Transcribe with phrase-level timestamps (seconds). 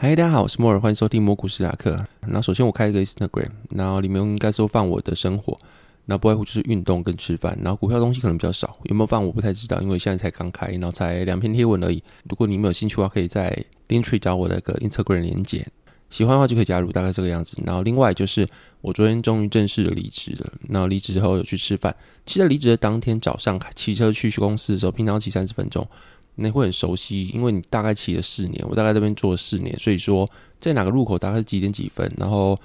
[0.00, 2.06] 嗨，大家好，我是摩尔，欢迎收听摩股史塔克。
[2.20, 5.58] 那首先我开一个 Instagram，然后里面应该说放我的生活。
[6.04, 12.00] 那不外乎就是运动跟吃饭，然后股票东西可能比较少，有没有放我不太知道，因为现在才刚开，然后才两篇贴文而已。
[12.30, 13.48] 如果你们有兴趣的话，可以在
[13.88, 15.66] l i n t r e e 找我的个 Instagram 连接，
[16.10, 17.60] 喜欢的话就可以加入，大概这个样子。
[17.66, 18.46] 然后另外就是
[18.80, 21.92] 我昨天终于正式的离职了，然后离职之后有去吃饭。
[22.24, 25.84] 其实离职的当天早上骑车去去公司的时候，平常骑三十分钟，
[26.38, 30.28] 你会很熟悉，因为你大概骑了四年，我大概这边做了四年，所以说
[30.58, 32.58] 在哪个路口大概是几点几分，然后。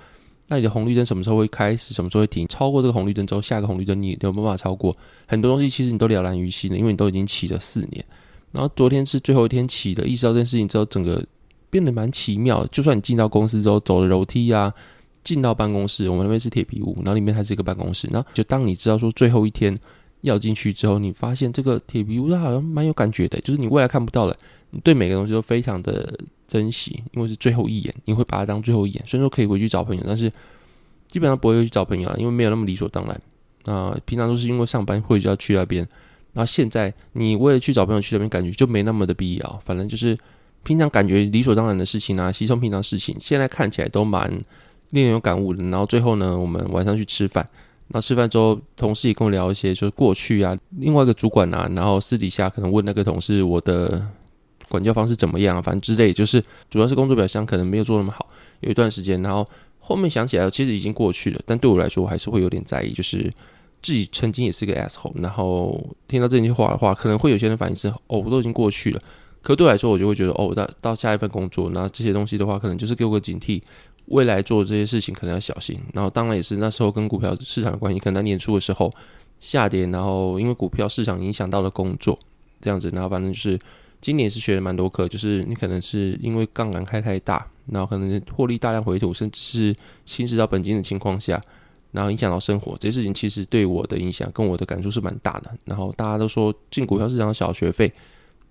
[0.48, 1.94] 那你的红绿灯什么时候会开始？
[1.94, 2.46] 什么时候会停？
[2.48, 4.96] 超过这个红绿灯之后，下个红绿灯你有没有办法超过？
[5.26, 8.05] 很多东西其实你都了然于心的，因为你都已经骑了四年。
[8.51, 11.26] 然后昨天是最后一天骑的，意识到这件事情之后，整个
[11.70, 12.63] 变得蛮奇妙。
[12.68, 14.71] 就算你进到公司之后，走了楼梯啊，
[15.24, 18.07] 进到办公室，我们那边是铁皮屋，然后里面还是一个办公室。
[18.12, 19.76] 然后就当你知道说最后一天
[20.24, 24.35] 要进去之后，你发现这个铁皮屋它好像蛮有感觉的，就是你未来看不到了，
[24.71, 26.20] 你对每个东西都非常的。
[26.46, 29.04] 珍惜，因为是最后一眼，你会把它当最后一眼。
[29.07, 30.32] 虽然说可以回去找朋友，但是
[31.07, 33.21] 基本上不会去找朋友了，因为没有那么理所当然。
[33.63, 35.82] 那，平常都是因为上班会就要去那边，
[36.32, 39.62] 然后现在你为了去找朋友去那边，感觉就没那么的必要。
[39.66, 40.16] 反正就是
[40.63, 44.29] 平常感觉理所当然的事情啊，稀松平常事情，现在看起来都蛮
[44.91, 45.63] 令人有感悟的。
[45.63, 47.49] 然后最后呢，我们晚上去吃饭，
[47.94, 54.05] 然后吃饭之后，同事也跟我聊一些，就是过去啊，另外一个主管啊，然后私底下可能问那个同事我的。
[54.70, 55.62] 管教方式怎么样啊？
[55.62, 58.27] 反正之类，就是主要是工作表现可能没有做那么好，
[58.62, 61.40] 有一段时间，然后后面想起来，其实已经过去了。
[61.46, 63.32] 但对我来说，我还是会有点在意，就是
[63.84, 65.12] 自己曾经也是个 asshole。
[65.22, 69.00] 然后听到这句话的话，可能会有些人反应是：哦，我都已经过去了。
[69.44, 73.62] 可对我来说，我就会觉得：哦，到到下一份工作，然后这些东西的话，可能就是给我个警惕，
[74.06, 75.80] 未来做这些事情可能要小心。
[75.94, 78.91] 然后当然也是那时候跟股票市场的关系，可能年初的时候
[79.40, 82.18] 下跌，然后因为股票市场影响到了工作，
[82.62, 83.59] 这样子，然后反正就是。
[84.02, 89.75] 今年是学了蛮多课，就是你可能是因为杠杆开太大，然后可能获利大量回吐，甚至是
[90.06, 91.41] 侵蚀到本金的情况下，
[91.94, 95.50] 然后影响到生活，这些事情其实对我的影响跟我的感触是蛮大的。
[95.64, 97.90] 然后大家都说进股票市场小学费，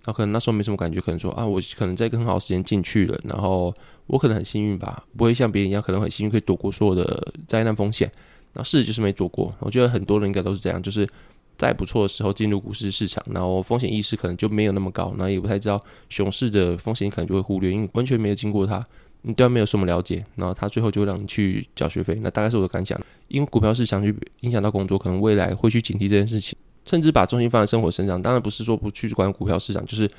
[0.05, 3.75] 那可能那时候没什么感觉，可能说啊，我可能在一个很好的时间进去了，然后
[4.07, 8.11] 我可能很幸运吧，不会像别人一样可能很幸运可以躲过所有的灾难风险。
[8.55, 11.09] 那事实就是没躲过，我觉得很多人应该都是这样，就是。
[11.59, 18.84] 在不错的时候进入股市市场，然后风险意识可能就没有那么高，然后也不太知道熊市的风险，可能就会忽略，因为完全没有经过它，
[19.21, 22.19] 你对它没有什么了解，然后它最后就让你去缴学费。
[22.21, 28.20] 那大概是我的感想，因为股票市场去影响到工作，可能未来会去警惕这件事情，甚至把重心放在生活身上。
[28.20, 30.10] 当然不是说不去管股票市场，就是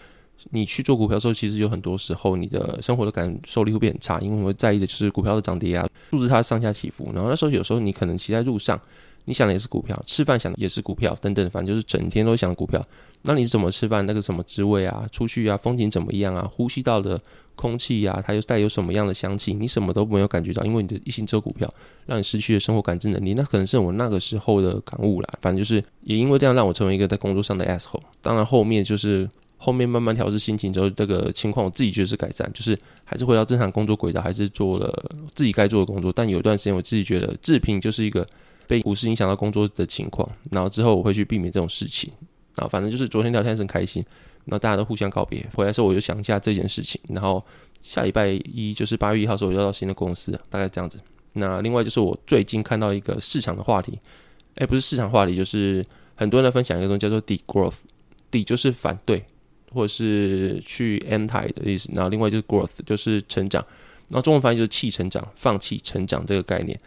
[0.51, 7.11] 你去做股票的时候，其实有很多时候你的生活的感受力会变很差，因为你会在意的就是股票的涨跌啊，数字它上下起伏。
[7.13, 8.79] 然后那时候有时候你可能骑在路上。
[9.25, 12.81] 你想的也是股票，吃饭想的也是股票，等等，反正就是整天都想股票。
[13.21, 14.05] 那你是怎么吃饭？
[14.05, 15.07] 那个什么滋味啊？
[15.11, 16.45] 出去啊，风景怎么样啊？
[16.53, 17.17] 呼吸到的
[17.55, 19.53] 空气啊，它又带有什么样的香气？
[19.53, 21.73] 你什么都没有感觉到，因为你的一心只有股票，
[22.05, 23.33] 让你失去了生活感知能力。
[23.33, 25.29] 那可能是我那个时候的感悟啦。
[25.41, 28.01] 反正就是也因为这样，让我成为一个在工作上的 asshole。
[28.21, 36.11] 当然后面就是后面慢慢调试心情之后，这个情况我自己觉得是改善，就是还是回到正常工作轨道，还是做了自己该做的工作。
[36.11, 38.27] 但有一段时间我自己觉得自评就是一个。
[38.67, 42.11] 被股市影响到工作的情况，然后之后我会去避免这种事情。
[42.55, 44.03] 然后反正就是昨天聊天是很开心，
[44.45, 45.43] 然后大家都互相告别。
[45.55, 47.43] 回来的时候我就想一下这件事情，然后
[47.81, 50.99] 下礼拜一就是八月一号的时候我要到新的公司，大概这样子。
[51.33, 53.97] 那另外就是我最近看到一个市场的话题，
[54.55, 59.25] 诶，不是市场话题，就是很多人在分享一个东西叫做 degrowth，de 就是反对
[59.71, 63.65] 或者是去 anti 的意思，然后另外就是 growth 就是成长，
[64.09, 66.79] 然后中文翻译就是弃成长、放弃成长这个概念。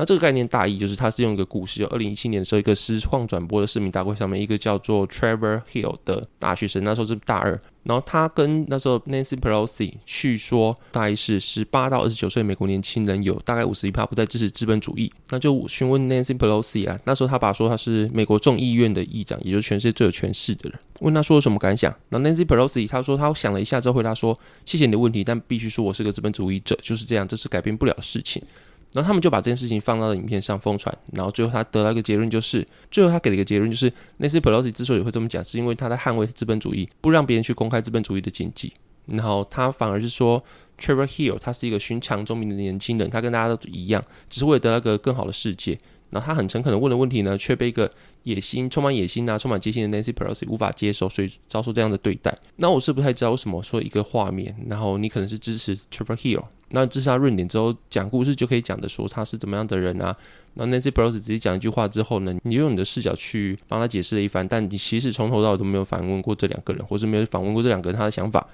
[0.00, 7.50] 那这个概念大意就是，它是用一个故事，就二零一七年的时候，一个实况转播的市民大会上面，一个叫做 Trevor Hill 的大学生，那时候是大二，
[7.82, 28.42] 然后他跟那时候 Nancy Pelosi 去说，大意是十八到二十九岁美国年轻人有大概五十一趴不再支持资本主义，那就询问 Nancy Pelosi 啊，那时候他爸说他是美国众议院的议长，也就是全世界最有权势的人，问他说有什么感想，那 Nancy Pelosi 他说他想了一下之后回答说，谢谢你的问题，但必须说我是个资本主义者，就是这样，这是改变不了的事情。
[28.92, 38.72] 然后他们就把这件事情放到了影片上疯传，然后最后他得到一个结论，就是最后他给了一个结论，就是那些 Pelosi 之所以会这么讲，是因为他在捍卫资本主义，不让别人去公开资本主义的禁忌。
[39.06, 40.42] 然后他反而是说
[40.78, 45.78] Trevor Hill，他是一个寻常中民的年轻人，他跟大家都一样，只是为了得到一个更好的世界。
[46.10, 47.90] 然后他很诚恳的问的问题呢，却被一个
[48.24, 52.36] 野心、充满野心啊、充满戒心的 Nancy Pelosi 无法接受，所以遭受这样的对待。
[52.56, 60.16] 那我是不太知道为什么说一个画面，然后你可能是支持 Trevor Hill，那支持他论点之后讲故事就可以讲的说他是怎么样的人啊？
[60.54, 68.46] 那 Nancy Pelosi 直接讲一句话之后呢，你用你的视角去帮他解释了一番，但你其实从头到尾都没有反问过这两个人，或是没有访问过这两个人他的想法。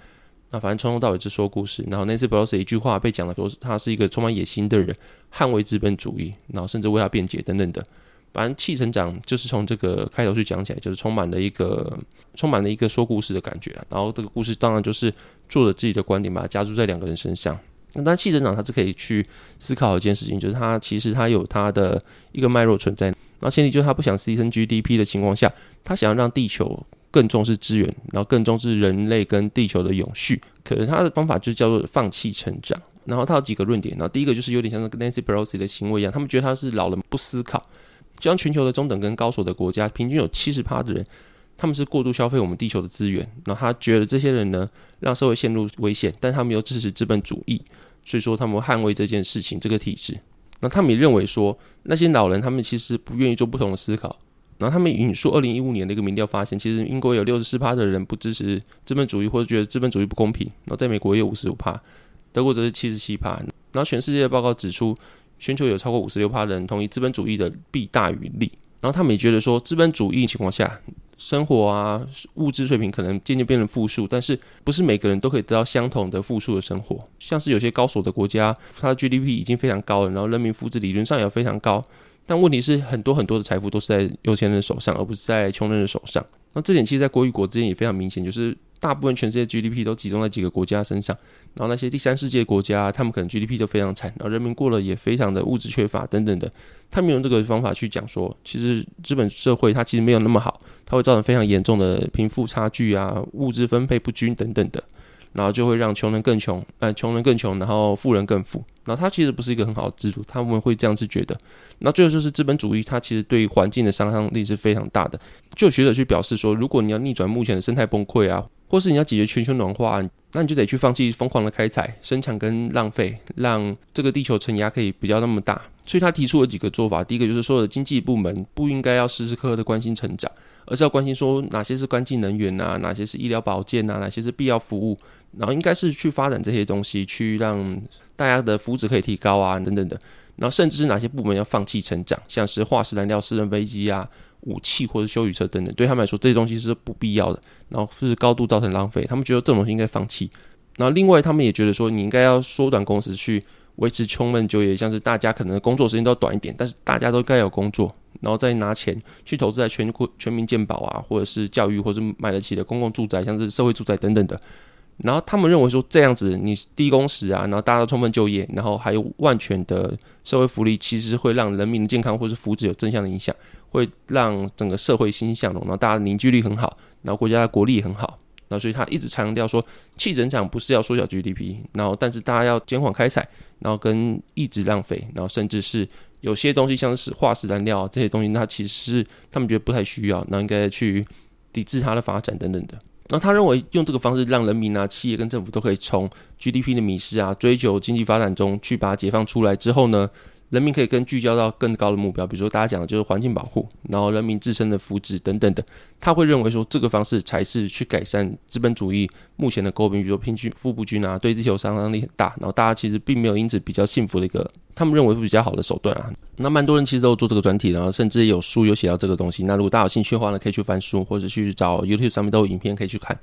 [0.50, 4.94] 那反正从头到尾只说故事，然后 Nancy Pelosi 一句话被讲了说他是一个充满野心的人，
[5.34, 7.84] 捍卫资本主义，然后甚至为他辩解等等的。
[8.32, 11.98] 反正气成长就是从这个开头去讲起来，就是充满了一个
[12.34, 13.74] 充满了一个说故事的感觉。
[13.88, 15.12] 然后这个故事当然就是
[15.48, 17.58] 做了自己的观点，把它加注在两个人身上。
[17.94, 19.26] 那但气成长他是可以去
[19.58, 22.00] 思考一件事情，就是他其实他有他的
[22.32, 23.06] 一个脉络存在。
[23.06, 25.50] 然后前提就是他不想牺牲 GDP 的情况下，
[25.82, 26.86] 他想要让地球。
[27.16, 30.38] 更重视资源，然后更重视人类跟地球的永续。
[30.62, 32.78] 可能他的方法就叫做放弃成长。
[33.06, 33.96] 然后他有几个论点。
[33.96, 37.58] 然后第一个就是有点像是 Nancy Pelosi 的行为一样，他们觉得他是老人不思考。
[38.18, 41.02] 就像全球的中等跟高所得国家，平均有七十趴的人，
[41.56, 43.26] 他们是过度消费我们地球的资源。
[43.46, 44.68] 然后他觉得这些人呢，
[45.00, 47.62] 让社会陷入危险，但他们又支持资本主义，
[48.04, 50.18] 所以说他们会捍卫这件事情，这个体制。
[50.60, 54.18] 那他们也认为说，那些老人他们其实不愿意做不同的思考。
[54.58, 60.46] 然后他们引述二零一五年的一个民调发现，其实英国有六十四趴的人不支持资本主义，或者觉得资本主义不公平。
[60.64, 61.78] 然后在美国也有五十五趴，
[62.32, 63.30] 德国则是七十七趴。
[63.72, 64.96] 然后全世界的报告指出，
[65.38, 68.50] 全球有超过五十六趴的人同意资本主义的弊大于利。
[68.80, 70.80] 然后他们也觉得说，资本主义情况下，
[71.18, 77.06] 生活啊物质水平可能渐渐变成负数，但是不是每个人都可以得到相同的负数的生活。
[77.18, 81.84] 像是有些高所得国家，它的 GDP 已经非常高了，然后人民福祉理论上也非常高。
[82.26, 86.24] 但问题是，很多很多的财富都是在有钱人手上，而不是在穷人的手上。
[86.54, 91.16] 那这点其实，在国与国之间也非常明显，就是大部分全世界 GDP 都集中在几个国家身上。
[91.54, 96.50] 然后那些第三世界国家，他们可能 GDP 就非常惨，然后人民过了也非常的物质缺乏等等的。
[96.90, 104.82] 他们用这个方法去讲说，其实资本社会它其实没有那么好，它会造成非常严重的贫富差距啊，物质分配不均等等的。
[105.36, 108.64] 然后就会让穷人更穷，呃，穷人更穷，然后富人更富。
[108.86, 111.36] 然后它其实不是一个很好的制度，他们会这样子觉得。
[111.80, 115.20] 那最后就是资本主义，它其实对环境的伤害力是非常大的。
[115.54, 120.02] 就有学者去表示说，如果你要逆转目前的生态崩溃啊，或是你要解决全球暖化，
[120.32, 125.60] 那你就得去放弃疯狂的开采、生产跟浪费，让这个地球承压可以不要那么大。
[125.84, 130.30] 所以他提出了几个做法，第一个就是说的经济部门不应该要时时刻刻的关心成长。
[130.66, 134.98] 而是要关心说哪些是干净能源啊，哪些是医疗保健啊，哪些是必要服务，
[135.36, 137.80] 然后应该是去发展这些东西，去让
[138.14, 139.98] 大家的福祉可以提高啊，等等的。
[140.36, 144.06] 然后甚至是哪些部门要放弃成长，像是化石燃料、私人飞机啊、
[144.40, 147.40] 武器或者休旅车等等，对他们来说这些东西是不必要的，
[147.70, 150.30] 然后是高度造成浪费，他们觉得这种东西应该放弃。
[150.76, 153.42] 然后另外他们也觉得说你应该要缩短工时去
[153.76, 157.94] 维持充分就业，像是大家可能工作时间都短一点，但是大家都该有工作。
[158.22, 164.40] 然后再拿钱去投资在全国全民健保啊，或者是教育，或是买得起的公共住宅，像是社会住宅等等的。
[164.96, 169.94] 然后他们认为说这样子，你低工时啊，然后大家都充分就业，然后还有万全的
[170.24, 173.36] 社会福利，其实会让人民的健康或是福祉有正向的影响，
[173.68, 178.18] 会让整个社会欣欣向荣，然后大家的凝聚力很好，然后国家的国力也很好。
[178.48, 179.64] 那所以他一直强调说，
[179.96, 183.28] 气成长不是要缩小 GDP，然后但是大家要减缓开采，
[183.58, 185.88] 然后跟抑制浪费，然后甚至是。
[186.22, 191.06] 有些东西像是化石燃料这些东西，那其实是他们觉得不太需要，那应该去
[191.52, 192.76] 抵制它的发展等等的。
[193.08, 200.10] 那他认为用这个方式让人民啊、企业跟政府都可以从 GDP 的迷失啊、追求经济发展中去把它解放出来之后呢，
[200.50, 205.64] 人民可以更聚焦到更高的目标，比如说大家讲的就是环境保护，然后人民自身的福祉等等的。
[206.00, 216.12] 他会认为说这个方式才是去改善资本主义目前的诟病，比如说贫富富不均啊，对地球伤害力很大，然后大家其实并没有因此比较幸福的一个，他们认为是比较好的手段啊。
[216.36, 219.42] 那蛮多人其实都做这个专题，然后甚至有书有写到这个东西。
[219.42, 223.18] 那如果大家有兴趣的话呢，可以去翻书或者去找 YouTube 上面都有影片可以去看。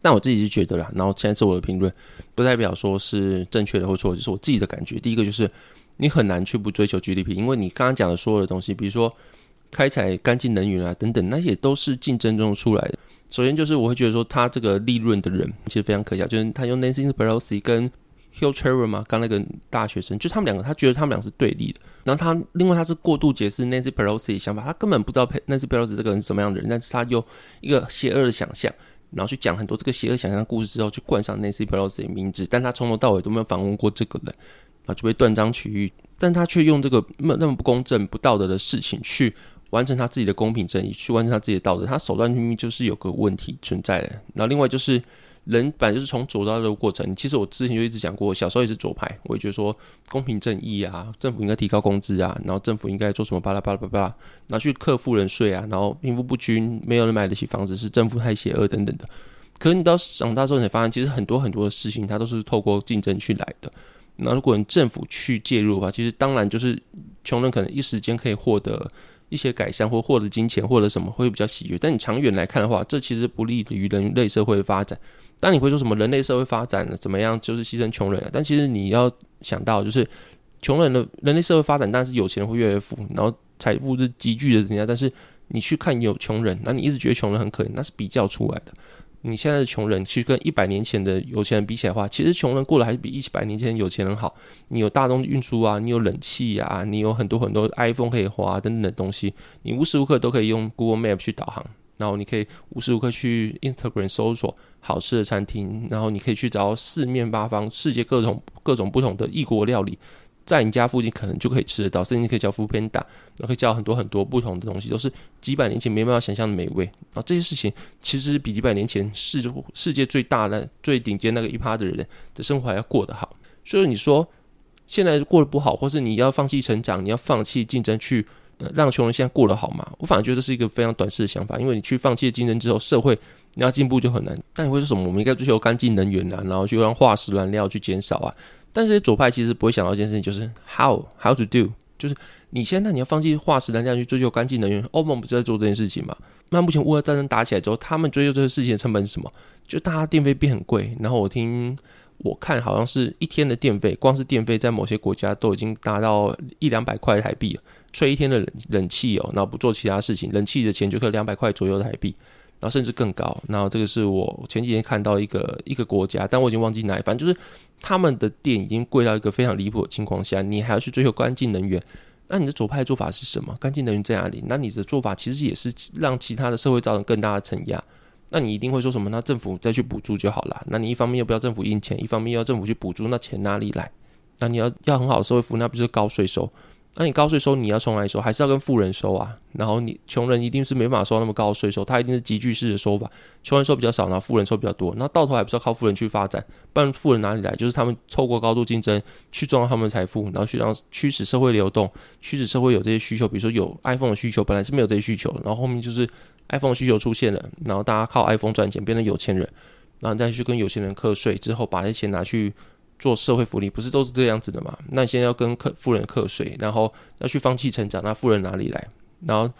[0.00, 1.92] 但我自己是觉得啦，然后现在是我的评论，
[2.34, 4.98] 不代表说是正确的或错，就是我自己的感觉。
[4.98, 5.48] 第一个就是。
[5.96, 9.14] 你很难去不追求 GDP，因为你刚刚讲的所有的东西，比如说
[9.70, 12.98] 开采干净能源啊等等，那些都是竞争中出来的。
[13.30, 17.90] 首先就是我会觉得说，他这个利润的人其实非常可笑，就是他用 Nancy Pelosi 跟
[18.38, 21.80] Hill Trevor 嘛，刚那个大学生，就他们两个，他觉得他们俩是对立的。
[22.04, 27.24] 然后他另外他是过度解释 Nancy Pelosi 的想法，他根本不知道 Nancy Pelosi 这个人是什么样的人，但是他用
[27.60, 28.70] 一个邪恶的想象，
[29.12, 34.34] 然后去讲很多这个邪恶想象的故事之后，去冠上 Nancy Pelosi 的名字，但他从头到尾都没有访问过这个人。
[34.86, 39.34] 啊，就被断章取义，但他却用这个那么那么不公正、不道德的事情去
[39.70, 44.08] 完成他自己的公平正义，去完成他自己的道德，他手段明明就是有个问题存在的。
[44.34, 45.00] 然后另外就是
[45.44, 47.14] 人本来就是从左到右的过程。
[47.16, 49.76] 其实我之前就一直讲过，小时候也是左派，我也觉得说
[50.08, 54.14] 公平正义啊，政府应该提高工资啊，然后政府应该做什么巴拉巴拉巴拉
[54.48, 59.08] 拿，去克富人税啊，然后贫富不均，没有人买得起房子，是政府太邪恶等等的。
[59.58, 63.72] 可是你到长大之后，你发现其实很多很多的事情，它都是透过竞争去来的。
[64.24, 66.80] 那如果你政府去介入的话，其实当然就是
[67.24, 68.90] 穷人可能一时间可以获得。
[69.28, 74.98] 一些改善或获得金钱，或者什么会比较喜悦，但你长远来看的话，这其实不利于人类社会的发展。
[75.40, 78.28] 当你会说什么人类社会发展怎么样，就是牺牲穷人啊？
[78.30, 79.10] 但其实你要
[79.40, 80.06] 想到，就是
[80.60, 84.84] 穷人的人类社会发展，但是有钱人会越来越富，然后财富是急剧的增加。
[84.84, 85.10] 但是
[85.48, 88.74] 你去看有穷人，那你一直觉得穷人很可怜，那是比较出来的。
[89.22, 94.34] 你现在的穷人，其实跟一百年前的有钱人比起来的话，其实穷人过得还是比一百年前有钱人好。
[94.68, 101.64] 你有大众运输啊，你有冷气啊，你有很多很多 iPhone 可以花等等的东西，你无时无刻都可以用 Google Map 去导航，
[101.96, 109.96] 然后你可以无时无刻去 Instagram 搜索好吃的餐厅，然后你可以去找四面八方世界各种各种不同的异国料理。
[110.44, 116.84] 在你家附近可能就可以吃得到，甚至可以叫 foodpanda，然后可以叫很多很多不同的东西，都是几百年前没办法想象的美味。
[117.14, 119.42] 啊这些事情其实比几百年前世
[119.74, 123.36] 世界最大的、最顶尖那个一趴的人的生活还要过得好。
[123.64, 124.26] 所以你说
[124.86, 128.26] 现在过得不好，或是你要放弃成长，你要放弃竞争去，
[128.58, 129.90] 呃，让穷人现在过得好吗？
[129.98, 133.16] 我反而觉得这是一个非常短视的想法，因为你去放弃竞争之后，社会
[133.54, 134.36] 你要进步就很难。
[134.52, 135.04] 但你会说什么？
[135.04, 138.34] 我们应该追求干净能源啊，然后就让化石燃料去减少啊。
[138.72, 142.14] 但是左派其实不会想到一件事情，就是 how how to do，就是
[142.50, 146.16] 你现在你要放弃化石燃料去追求干净能源，欧盟不是在做这件事情吗？
[146.50, 149.30] 那目前乌俄战争打起来之后，他们追求这个事情的成本是什么？
[149.66, 151.76] 就大家电费变很贵，然后我听
[152.18, 157.62] 我看好像是一天的电费，光是电费在某些国家都已经达到一两百块台币了，
[157.92, 162.14] 吹一天的冷冷气哦，然后不做其他事情，冷气的钱就可以两百块左右台币。
[162.62, 167.36] 然后甚至更高，然后这个是我前几天看到一个一个国家，但我已经忘记哪一，反正就是
[167.80, 171.82] 他们的电已经贵到一个非常离谱的情况下，你还要去追求干净能源，
[172.28, 173.52] 那你的左派做法是什么？
[173.58, 174.44] 干净能源在哪里？
[174.46, 177.82] 那你的做法其实也是让其他的社会造成更大的承压，
[178.30, 179.10] 那你一定会说什么？
[179.10, 180.62] 那政府再去补助就好了。
[180.68, 183.90] 那你一方面又不要政府印钱，一方面要政府去补助，那钱哪里来？
[184.38, 186.48] 那你要要很好的社会服务，那不就是高税收？
[186.94, 188.20] 那你高税收你要从哪里收？
[188.20, 189.34] 还是要跟富人收啊？
[189.52, 193.10] 然后你穷人一定是没法收那么高的税收，他一定是集聚式的收法，
[193.42, 194.94] 穷人收比较少，然后富人收比较多。
[194.98, 196.44] 那到头还不是要靠富人去发展？
[196.70, 197.56] 不然富人哪里来？
[197.56, 203.26] 就是他们透过高度竞争去赚到他们的财富，然后去让驱使社会流动，驱使社会有这些需求。
[203.26, 206.06] 比如说有 iPhone 的需求，本来是没有这些需求，然后后面就是
[206.50, 209.48] iPhone 的需求出现了，然后大家靠 iPhone 赚钱，变成有钱人，
[210.00, 212.52] 然后再去跟有钱人课税，之后把这些钱拿去。
[213.02, 214.78] 做社会福利不是都是这样子的吗？
[214.90, 218.88] 那你现在要跟客富人课税，然后要去放弃成长，那富人哪里来？
[219.26, 219.52] 然后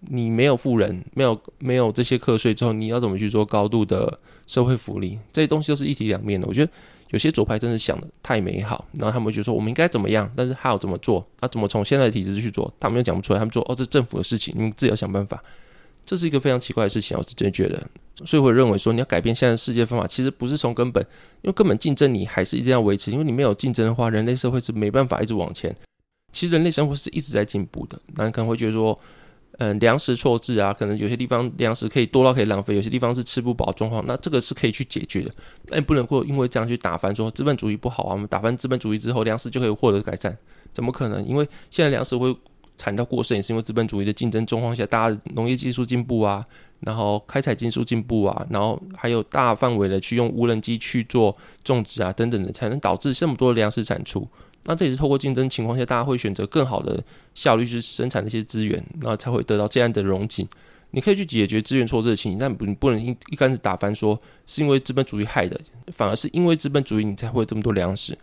[0.00, 5.18] 你没有富人，没有没有这些课税之后，你要怎么去做高度的社会福利？
[5.30, 6.46] 这些东西都是一体两面的。
[6.46, 6.72] 我觉得
[7.10, 11.22] 有些左派真的想得太美好，然后他们就说我们应该怎么样，但是还要怎么做？
[11.40, 12.72] 啊，怎么从现在的体制去做？
[12.80, 13.38] 他们又讲不出来。
[13.38, 15.42] 他们说哦，这政府的事情，你们自己要想办法。
[16.08, 17.86] 这是一个非常奇怪的事情，我是真觉得，
[18.24, 21.02] 所以我认为说你要改变现在世界方法，其实不是从根本，
[21.42, 25.76] 因为根本竞争你还是一定要维持，因为你没有竞争的话，人类社会是没办法一直往前。
[26.32, 28.98] 其实人类生活是一直在进步的，那你可能会觉得说，
[29.58, 35.30] 嗯，粮食错置啊，可能有些地方粮食可以多到可以浪费，有些地方是吃不饱状况，那这个是可以去解决的，
[35.66, 40.34] 但不能够因为这样去打翻说资本主义不好啊，我们打翻资本主义之后，粮食就可以获得改善，
[40.72, 41.22] 怎么可能？
[41.28, 42.34] 因为现在粮食会。
[42.78, 46.42] 产到过剩也是因为资本主义的竞争状况下，大家农业技术进步啊，
[46.80, 54.26] 然后开采技术进步啊，然后还有大范围的去用无人机去做种植啊等等的，才能导致这么多粮食产出。
[54.64, 57.02] 那这也是透过竞争情况下，大家会选择更好的
[57.34, 60.46] 效率去生产那些资源，然后才会得到这样的荣景。
[60.90, 65.60] 你可以去解决资源错置的情形，但不你不能一一竿子打翻说是因为资本主义害的，
[65.92, 68.16] 反而是因为资本主义你才会有这么多粮食。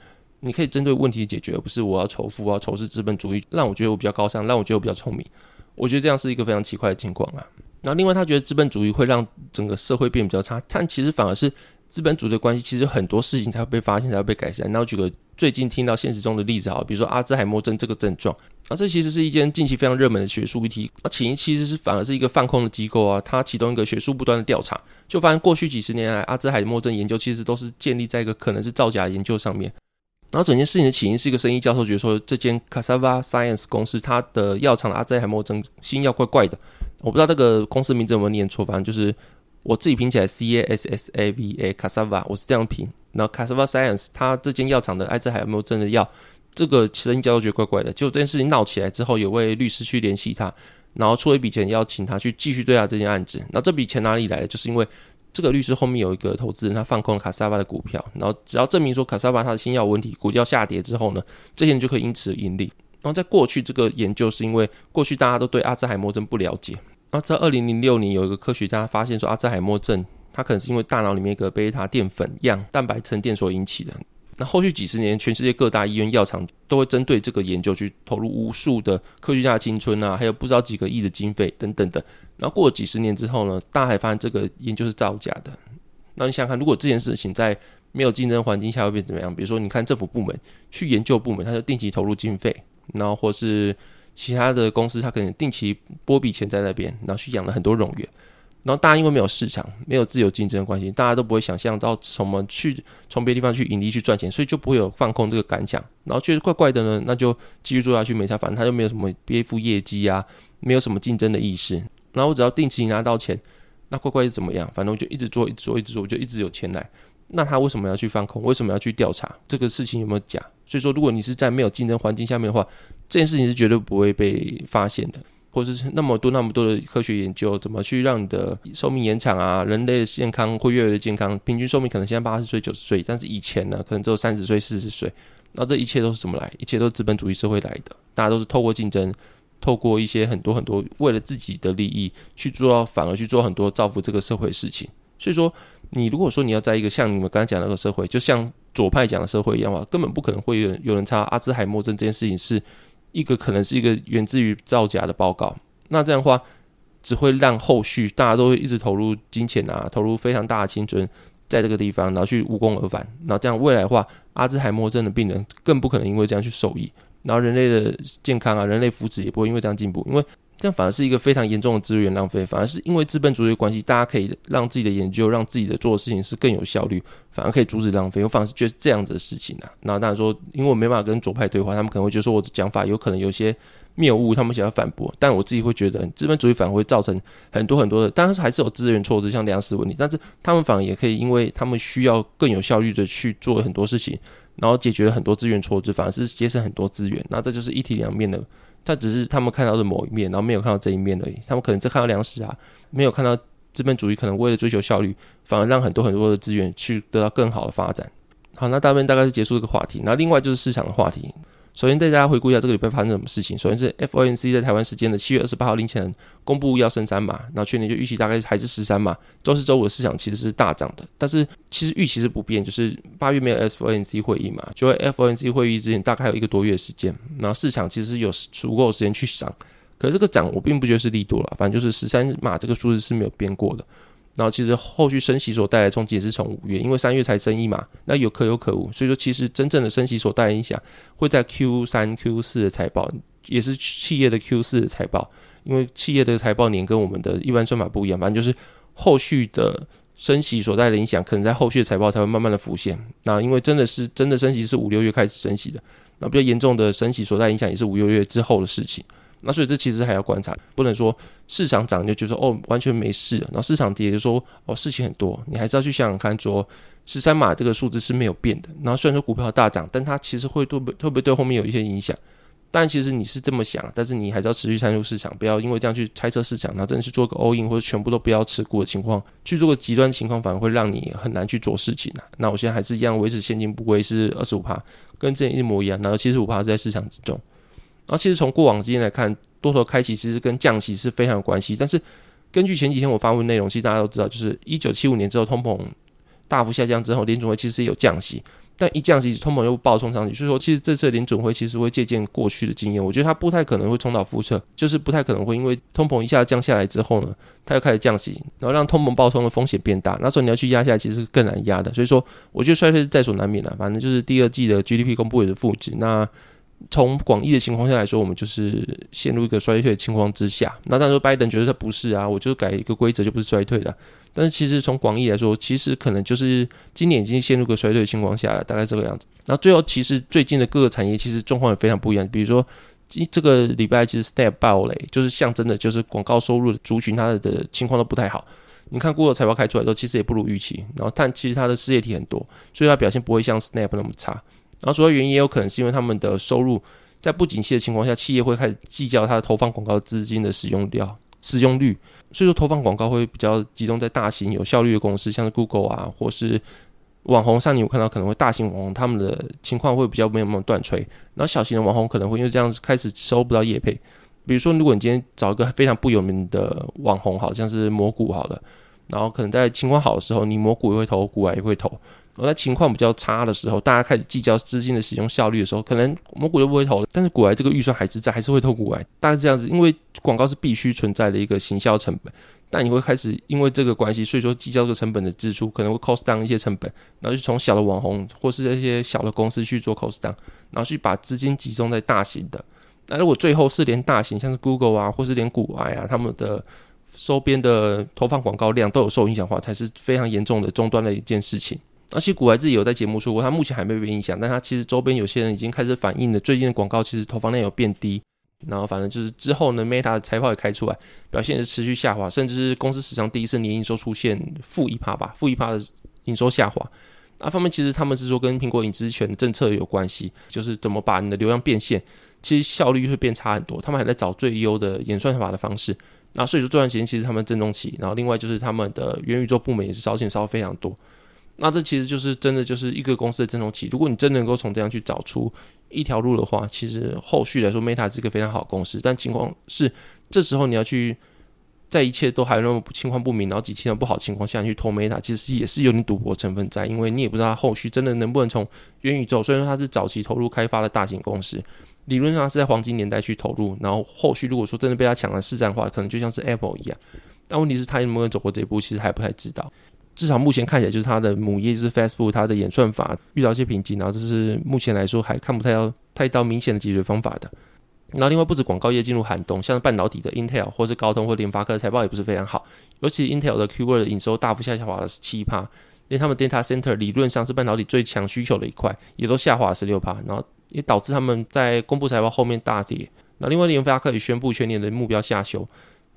[0.46, 5.26] 你可以针对问题解决，而不是我要仇富，我要仇视资本主义，让我觉得我比较高尚，让我觉得我比较聪明。
[5.74, 7.44] 我觉得这样是一个非常奇怪的情况啊。
[7.82, 11.52] 然后另外，他觉得资本主义会让整个社会变比较差，但其实反而是
[11.90, 14.72] 资本主义的关系，其实很多事情才会被发现，才会被改善。
[14.72, 18.36] 那我举个最近听到现实中的例子啊，比如说阿兹海默症这个症状，
[18.70, 20.90] 啊这其实是一件近期非常热门的学术议题。
[21.02, 29.72] 啊起因其实是反而是一个放空的机构啊，他启动一个学术不断的调查，就发现过去几十年来阿兹海默症研究其实都是建立在一个可能是造假研究上面。
[30.32, 36.58] 然后整件事情的起因是一个生意教授觉得说，这间 Casava Science 公司它的药厂的阿兹海默症新药怪怪的，
[37.02, 39.16] 我不知道这个公司名字有没有念错，反正就是
[39.64, 42.90] 我自己拼起来 C A S S A V A Casava，我是这样拼。
[43.14, 46.06] 然后 Casava Science 它这间药厂的阿兹海默症的药，
[46.54, 47.94] 这个生意教授觉得怪怪的。
[47.94, 50.54] 结果这件事情闹起来之后，有位律师去联系他，
[50.96, 53.42] 然后出了一笔钱邀请他去继续对他这件案子。
[53.52, 54.48] 那这笔钱哪里来的？
[54.48, 54.86] 就是因为
[55.36, 61.22] 这个律师后面有一个投资人，他放空了卡萨巴的股票，然后只要证明说卡萨巴他的新药问题，股价下跌之后呢，
[61.54, 62.72] 这些人就可以因此盈利。
[63.02, 66.72] 然后在过去这个研究是因为过去大家都对阿兹海默症不了解，
[67.12, 73.94] 然后在二零零六年有一个科学家发现说阿兹海默症它可能是因为大脑里面一个贝塔淀粉样蛋白沉淀所引起的。
[74.38, 82.04] 那后续几十年，全世界各大医院、药厂都会针对这个研究去投入无数的科学家的青春啊，还有不知道几个亿的经费等等的。
[82.38, 85.58] 然后过了几十年之后呢，大家还发现这个研究是造假的。
[86.16, 87.58] 那你想想看，如果这件事情在
[87.92, 89.34] 没有竞争环境下会变怎么样？
[89.34, 90.38] 比如说，你看政府部门
[90.70, 92.54] 去研究部门，他就定期投入经费，
[92.94, 93.74] 然后或是
[94.14, 98.08] 其他的公司，他可能定期拨笔钱在那边，然后去养了很多冗员。
[98.66, 102.76] 然后大家因为没有市场，没有自由竞争的关系，大家都不会想象到什么去
[103.08, 105.80] 从别的地方去盈利去赚钱，所以就不会有放空这个感想。
[106.04, 107.32] 然后觉得怪怪的呢，那就
[107.62, 110.26] 继续做下去没差，反正他就没有什么背负业绩啊，
[110.62, 111.76] 没有什么竞争的意识。
[112.12, 113.40] 然后我只要定期拿到钱，
[113.90, 114.68] 那怪怪是怎么样？
[114.74, 116.90] 反正我就一直做，一直做，一直做，我就一直有钱来。
[117.28, 118.42] 那他为什么要去放空？
[118.42, 120.40] 为什么要去调查这个事情有没有假？
[120.66, 122.68] 所以说，如果你是在没有竞争环境下面的话，
[123.08, 125.20] 这件事情是绝对不会被发现的。
[125.56, 129.64] 或是那么多那么多的科学研究，怎么去让你的寿命延长啊？
[129.64, 135.10] 人类的健康会越来越健康，平均寿命可能现在八十岁、九十岁，但是以前呢，可能只有三十岁、四十岁。
[135.54, 136.52] 那这一切都是怎么来？
[136.60, 139.14] 一切都是资本主义社会来的，大家都是透过竞争，
[139.62, 144.90] 透过一些很多很多为了自己的利益去做到，反而去做很多造福这个社会的事情。
[145.18, 145.54] 所以说，
[145.92, 152.62] 你如果说你要在一个像你们刚才讲那个社会，就像左派讲的社会一样的话，根本不可能会有人有人查阿兹海默症这件事情是。
[153.16, 155.56] 一个可能是一个源自于造假的报告，
[155.88, 156.42] 那这样的话
[157.02, 161.08] 只会让后续大家都会一直投入金钱啊，投入非常大的青春
[161.48, 163.08] 在这个地方，然后去无功而返。
[163.24, 166.92] 那这样未来的话，阿兹海默症的病人更不可能因为这样去受益，
[167.24, 170.24] 然后人类的健康啊，人类福祉也不会因为这样进步，因为。
[170.58, 178.24] 这样反而是一个非常严重的资源浪费，反而是因为资本主义的关系，大家可以让自己的研究、让自己的做的事情是更有效率，反而可以阻止浪费。
[178.24, 179.70] 我反而是觉得这样子的事情啊。
[179.82, 183.56] 那当然说，因为我没办法跟左派对话，他们可能会觉得说我的讲法有可能有些
[183.96, 185.14] 谬误，他们想要反驳。
[185.20, 188.62] 但我自己会觉得，资本主义反而会造成很多很多的，当然还是？
[188.62, 194.18] 有资源错置，像粮食问题，但是他们反而也可以，因为他们需要更有效率的去做很多事情，
[194.56, 197.24] 然后解决了很多资源错置，反而是节省很多资源。
[197.30, 198.42] 那这就是一体两面的。
[198.86, 201.38] 他只是他们看到的某一面，然后没有看到这一面而已。
[201.46, 202.56] 他们可能只看到粮食啊，
[202.92, 203.36] 没有看到
[203.74, 208.10] 资本主义可能为了追求效率，反而让很多很多的资源去得到更好的发展。
[208.56, 210.02] 好，那大部分大概是结束这个话题。
[210.06, 211.34] 那另外就是市场的话题。
[211.76, 213.58] 首先带大家回顾一下这个礼拜发生什么事情。
[213.58, 219.16] 首先是 FOMC 在台湾时间的七月二十八号凌晨公布要升三码，然后去年就预期大概还是十三码。
[219.44, 229.54] 周四周五的市场其实是大涨的，但是其实预期是不变，就是八月没有 FOMC 会议嘛，就在 FOMC 会议之前大概有一个多月时间，然后市场其实有足够时间去涨。
[229.98, 233.86] 可是这个涨我并不觉得是利多了，反正就是十三码这个数字是没有变过的。
[234.36, 240.78] 然后其实后续升息所带来的冲击也是从五月，因为三月才升一嘛，那有可有可无，所以说其实真正的升息所带来影响
[241.16, 243.10] 会在 Q 三、Q 四的财报，
[243.48, 245.32] 也是企业的 Q 四的财报，
[245.64, 248.54] 因为企业的财报年跟我们的一般算法不一样，反正就是
[248.94, 253.00] 后续的升息所带来的影响，可能在后续的财报才会慢慢的浮现。
[253.24, 255.82] 那因为真的是真的升息是五六月开始升息的，
[256.20, 259.02] 那比较严重的升息所带来影响也是五六月之后的事情。
[259.42, 261.16] 那所以这其实还要观察，不能说
[261.48, 266.68] 市场涨就觉得哦完全没事，然后市场跌就说哦事情很多，你还是要去想想看，说
[267.06, 268.70] 十三码这个数字是没有变的。
[268.82, 272.16] 然后虽然说股票大涨，但它其实会对不会不会对后面有一些影响？
[272.72, 282.24] 但其实你是这么想，但是你还是要持续参入市场，不要因为这样去猜测市场，然后真的是做个 all in 或者全部都不要持股的情况，去做个极端情况，反而会让你很难去做事情啊。
[282.38, 284.78] 那我现在还是一样维持现金部位是二十五趴，
[285.18, 287.40] 跟之前一模一样，然后七十五趴是在市场之中。
[288.08, 291.76] 然后其实从过往经验来看，多头开启其实跟降息是非常有关系。
[291.76, 292.00] 但是
[292.52, 295.80] 根据前几天我发布内容，其实大家都知道，就是一九七五年之后通膨
[296.48, 298.44] 大幅下降之后，联准会其实也有降息，
[298.78, 300.36] 但一降息通膨又暴冲上去。
[300.36, 310.16] 所以说，其实这次联准会其实会借鉴过去的经验，我觉得它不太可能会重蹈覆辙，就是不太可能会因为通膨一下降下来之后呢，它又开始降息，然后让通膨暴冲的风险变大。
[310.22, 311.92] 那时候你要去压下来，其实是更难压的。
[311.92, 313.76] 所以说，我觉得衰退是在所难免的。
[313.80, 316.30] 反正就是第二季的 GDP 公布也是负值，那。
[316.92, 320.74] 从广义的情况下来说，我们就是陷入一个衰退的情况之下。
[320.84, 323.96] 那当然说拜登觉得他不是啊，我就改一个规则就不是衰退的。
[324.34, 329.26] 但是其实从广义来说，其实可能就是今年已经陷入个衰退的情况下了，大概这个样子。
[329.46, 332.28] 然后最后其实最近的各个产业其实状况也非常不一样。
[332.28, 332.66] 比如说
[333.08, 338.46] 今这个礼拜其实 Snap 爆雷，就是象征的就是广告收入的族群它的的情况都不太好。
[338.90, 340.86] 你看 Google 财报开出来之后，其实也不如预期。
[340.96, 344.40] 然后但其实它的事业体很多，所以它表现不会像 Snap 那么差。
[344.82, 346.82] 然后主要原因也有可能是因为他们的收入
[347.22, 351.98] 在不景气的情况下，企业会开始计较它的投放广告资金的使用量，使用率，
[352.32, 356.62] 所以说投放广告会比较集中在大型有效率的公司，像是 Google 啊，或是
[357.24, 361.00] 网红上，你有看到可能会大型网红他们的情况会比较没有那么断锤，
[361.34, 364.00] 然后小型的网红可能会因为这样子开始收不到业配。
[364.46, 368.62] 比如说，如果你今天找一个非常不有名的网红，好像是蘑菇好了，
[369.08, 371.92] 然后可能在情况好的时候，你蘑菇也会投，股癌也会投。
[372.38, 377.08] 而在情况比较差的时候，大家开始计较资金的使用效率的时候，可能蘑菇就不会投了。
[377.12, 379.06] 但是股癌这个预算还是在，还是会投股癌。
[379.20, 382.34] 大概是这样子，因为广告是必须存在的一个行销成本。
[382.70, 390.34] 但你会开始因为这个关系，所以说计较这个成本的支出，可能会 cost down 一些成本，然后就从小的网红或是这些小的公司去做 cost down，
[390.72, 392.62] 然后去把资金集中在大型的。
[393.08, 396.62] 那如果最后是连大型，像是 Google 啊，或是连股癌啊，他们的
[397.16, 401.80] 收编的投放广告量都有受影响的话，才是非常严重的终端的一件事情。
[402.16, 408.22] 而且股癌自己有在节目说过，他目前还没被影响，但他其实周边有些人已经开始反映了，最近的广告其实投放量有变低。
[408.68, 410.98] 然后反正就是之后呢，Meta 的财报也开出来，
[411.30, 415.86] 表现是持续下滑，甚至是公司史上第一次年营收出现负一趴吧，负一趴的
[416.24, 416.90] 营收下滑。
[417.40, 422.02] 那方面其实他们是说跟苹果隐私权政策有关系，就是怎么把你的流量变现。
[422.42, 425.96] 其实效率会变差很多，他们还在找最优的演算法的方式。
[426.34, 430.98] 那所以说这段时间其实他们阵痛期，然后另外就是他们的元宇宙部门也是烧钱烧非常多。
[431.58, 433.88] 那这其实就是真的就是一个公司的阵痛期。
[433.92, 435.52] 如果你真能够从这样去找出
[435.90, 439.00] 一条路的话，其实后续来说 Meta 是一个非常好的公司。
[439.02, 439.92] 但情况是
[440.30, 441.16] 这时候你要去
[441.88, 448.68] 在一切都还那么情况不明，然后景气都不好情况下去投 Meta，其实也是有点赌博成分在，因为你也不知道它后续真的能不能从
[449.02, 449.42] 元宇宙。
[449.42, 451.64] 虽然说它是早期投入开发的大型公司。
[452.06, 456.96] 理论上是在黄金年代去投入，然后后续如果说真的被他抢了市占的话，可能就像是 Apple 一样。
[457.48, 459.74] 但问题是，他能不能走过这一步，其实还不太知道。
[460.16, 467.52] 至少目前看起来，就是它的母业就是 Facebook，它的演算法遇到一些瓶颈，然后这是目前来说还看不太到太到明显的解决方法的。
[468.14, 472.64] 然后另外，不止广告业进入寒冬，像是半导体的 Intel 或是高通或联发科的财报也不是非常好，
[473.02, 475.68] 尤其 Intel 的 Q2 的营收大幅下滑了十七趴，
[476.08, 480.44] 连他们 Data Center 理论上是半导体最强需求的一块，也都下滑了十六趴，然后。
[480.70, 483.08] 也导致他们在公布财报后面大跌。
[483.38, 485.66] 那另外，联发科也宣布全年的目标下修。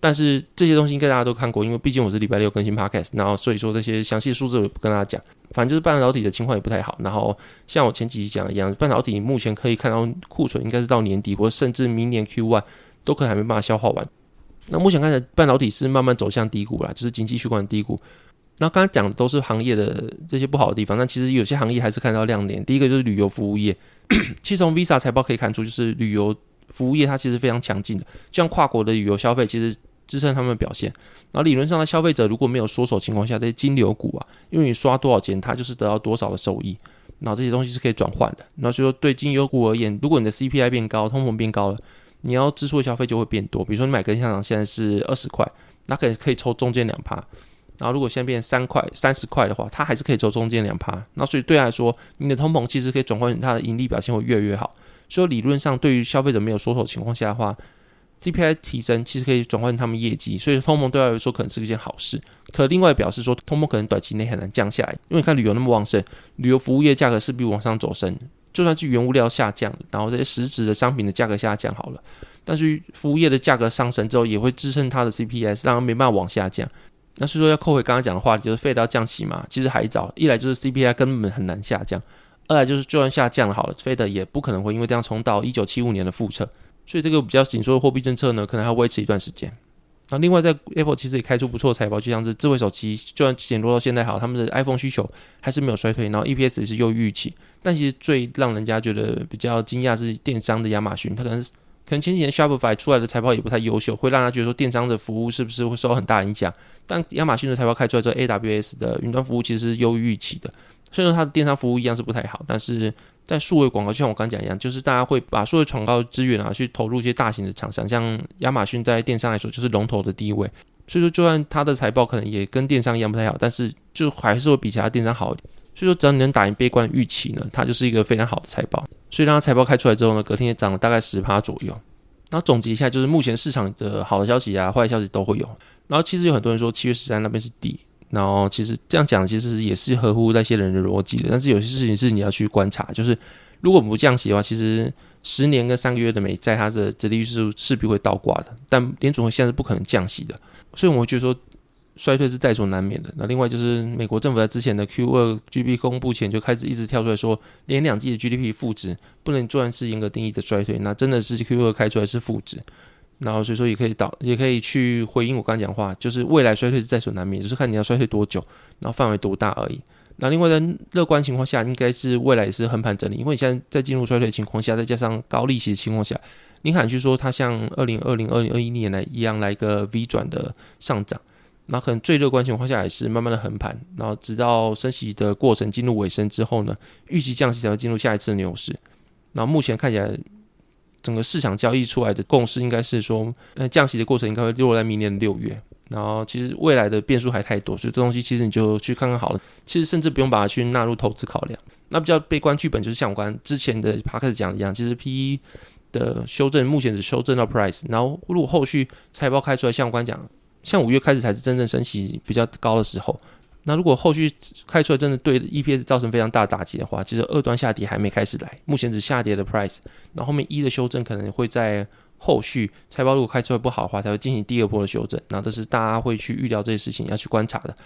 [0.00, 5.20] 但是这些东西应该大家都看过，因为毕竟我是礼拜六更新 Podcast，然后所以说这些详细数字我也不跟大家讲。
[5.52, 6.96] 反正就是半导体的情况也不太好。
[7.00, 12.62] 然后像我前几集讲一样，半导体目前可以看到库存应该是到年底，或甚至明年 Q1
[13.02, 14.06] 都可能还没办法消化完。
[14.68, 17.98] 那目前看起来半导体是慢慢走向低谷了，就是经济循环低谷。
[18.58, 22.62] 那刚才讲的都是行业的这些不好的地方，但其实有些行业还是看到亮点。
[22.64, 23.74] 第一个就是旅游服务业，
[24.42, 26.34] 其实从 Visa 财报可以看出，就是旅游
[26.68, 29.74] 服务业它其实非常强劲的，像跨国的旅游消费其实
[30.08, 30.92] 支撑他们的表现。
[31.30, 36.76] 然后理论上的消费者如果没有缩手情况下，这些金流股啊，因为你刷多少钱，它就是得到多少的收益。
[37.20, 38.46] 然后这些东西是可以转换的。
[38.56, 41.78] 那所以说对金流股而言，如果你的 CPI 变高，通膨变高了，
[42.22, 43.64] 你要支出的消费就会变多。
[43.64, 45.46] 比如说你买根香肠现在是二十块，
[45.86, 47.16] 那可以可以抽中间两趴。
[47.78, 51.00] 然后，如果现在变三块、三十块的话，它还是可以抽中间两趴。
[51.14, 54.74] 那所以对他来说，你的通膨其实可以转换它的盈利表现会越来越好。
[55.08, 57.56] 所以理论上，对于消费者没有缩手情况下的话
[58.22, 60.36] ，CPI 提升其实可以转换他们业绩。
[60.38, 62.20] 所以通膨对他来说可能是一件好事。
[62.52, 66.02] 可另外表示说，通膨可能短期内很难降下来，因为你看旅游那么旺盛，
[66.36, 68.16] 旅游服务业价格势必往上走升。
[68.50, 72.02] 就算是原物料下降，然后这些实质的商品的价格下降好了，
[72.44, 76.68] 但是服务业的价格上升之后，也会支撑它的 CPI，让它没办法往下降。
[77.18, 80.10] 那所以说要扣回刚刚讲的话题，就是费德降息嘛，其实还早。
[80.16, 82.02] 一来就是 CPI 根本很难下降，
[82.48, 86.48] 二来就是就算下降了好了，Fed 也不可能会因为这样冲到一九七五年的复测。
[86.88, 89.52] 所以这个比较紧缩的货币政策呢，可能还要维持一段时间。
[90.08, 95.08] 那另外在 Apple 其实也开出不错的财报，就像是智慧手机，就算减弱到现在好，他们的 iPhone 需求
[95.42, 97.34] 还是没有衰退，然后 EPS 也是优于预期。
[97.62, 101.52] 但其实最让人家觉得比较惊讶是电商的亚马逊，它可能是。
[101.84, 106.52] 可能前几年 Shopify 出来的财报也不太优秀，会让他觉得说电商的服务是不是会受到很大影响？
[106.86, 110.52] 但亚马逊的财报开出来之后，AWS 的云端服务其实是优于预期的。
[110.90, 112.92] 虽然它的电商服务一样是不太好，但是
[113.24, 120.50] 在数位广告，就像我刚讲一样，就是大家会把数位广告资源啊去投入一些大型的厂商，像亚马逊在电商来说就是龙头的地位。
[120.86, 125.44] 所以说，就算它的财报可能也跟电商一样不太好，但是就还是会比其他电商好一点。
[125.74, 128.82] 所以说，只要你能打赢悲观的预期呢，它就是一个非常好的财报。
[129.10, 131.78] 所以让它财报开出来之后呢，隔天也涨了大概十趴左右。
[132.30, 135.46] 然后总结一下，就是目前市场的好的消息啊、坏消息都会有。
[135.88, 137.78] 然后其实有很多人说七月十三那边是底，
[138.10, 141.28] 然后其实这样讲其实也是合乎那些人的逻辑的。
[141.30, 143.16] 但是有些事情是你要去观察，就是
[143.60, 144.92] 如果不降息的话，其实
[145.22, 148.56] 十年跟三个月的美债它的折利率是势必会倒挂的。
[148.68, 150.40] 但联准会现在是不可能降息的，
[150.74, 151.34] 所以我会觉得说。
[152.00, 153.12] 衰退是在所难免的。
[153.16, 160.78] 那另外就是美国政府在之前的 Q 二 GDP 公布前就开始一直跳出来说，连两季的 GDP 负值不能算是严格定义的衰退。
[160.78, 162.56] 那真的是 Q 二开出来是负值。
[163.18, 168.42] 然后所以说也可以导，也可以去回应我刚讲话，就是未来衰退是在所难免，就是看你要衰退多久，
[168.80, 169.80] 然后范围多大而已。
[170.20, 170.60] 那另外在
[170.92, 176.20] 乐观情况下，应该是未来也是横盘整理，因为你现在在进入衰退的情况下，再加上高利息的情况下，
[176.62, 181.20] 你很难去说它像二零二零、二零二一年来一样来一个 V 转的上涨。
[181.66, 186.74] 那可能最乐观情况下也是慢慢的横盘，然后直到升息的过程进入尾声之后呢，
[187.08, 188.74] 预期降息才会进入下一次的牛市。
[189.32, 190.10] 那目前看起来，
[191.02, 195.56] 整个市场交易出来的共识应该是说，呃，降息的过程应该会落在明年六月。
[195.90, 199.40] 然后其实未来的变数还太多，所以这东西其实你就去看看好了。
[199.64, 201.58] 其实甚至不用把它去纳入投资考量。
[201.88, 205.40] 那比较悲观剧本就是像我刚之前的 p 克 d 讲一样，其实 PE
[205.92, 210.20] 的修正目前只修正到 Price，然后如果后续财报开出来，像我刚讲。
[210.64, 213.18] 像五月开始才是真正升息比较高的时候，
[213.68, 214.32] 那如果后续
[214.66, 219.78] 开出来真的对 EPS 造成非常大打击的话，其实二端下跌还没开始来，目前只下跌的 price，
[220.14, 227.76] 然后后面一的修正可能会在后续财报如果开出来不好的话，才会进行第二波的修正，然后这是大家会去预料这些事情要去观察的。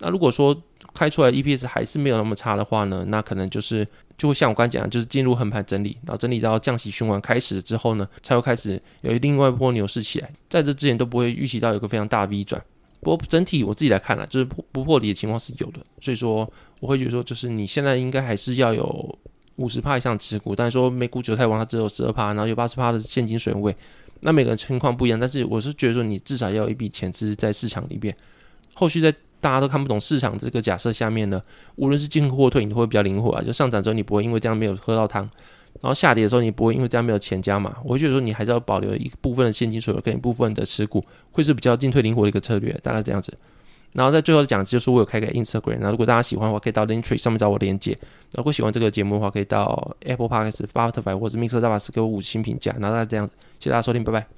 [0.00, 0.56] 那如果说
[0.94, 3.86] 开出来 EPS 还是没有那么差的话呢，那可能就是。
[4.20, 10.30] 就会像我刚才讲，就是进入横盘整理，然后整理到降息循环开始之后呢，才会开始有另外一波牛市起来。
[10.46, 12.62] 在这之前都不会预期到有个非常大的 V 转。
[13.00, 19.18] 不过整体我自己来看呢，就是不破底的情况是有的，所以说我会觉得说，就是你现在应该还是要有
[19.56, 23.74] 五十趴以上持股，但是说美股韭菜王它只有十二趴，然后有八十趴的现金水位，
[24.20, 28.14] 那每个人情况不一样，但是我是觉得说你至少要有一笔钱是在市场里边，
[28.74, 29.14] 后续在。
[29.42, 31.40] 大家都看不懂市场这个假设下面呢，
[31.76, 33.42] 无论是进或退，你会比较灵活啊。
[33.42, 35.26] 就上涨之后，你不会因为这样没有喝到汤；
[35.80, 37.76] 然后下跌的时候，你不会因为这样没有钱加嘛。
[37.84, 41.02] 我会觉得说，你还是要保留一部分的现金所有跟一部分的持股，
[41.32, 43.32] 会是比较进退灵活的一个策略，大概这样子。
[43.92, 47.98] 然后在最后讲，就是我有开个 Instagram，那如果大家喜欢的话，可以到 Linktree 上面找我连接。
[48.36, 52.72] 如果喜欢这个节目的话，可以到 Apple Podcast、Spotify 或者 Mixer、大法师给我五星评价。
[52.78, 54.30] 然后大家这样子，谢谢大家收听，拜拜。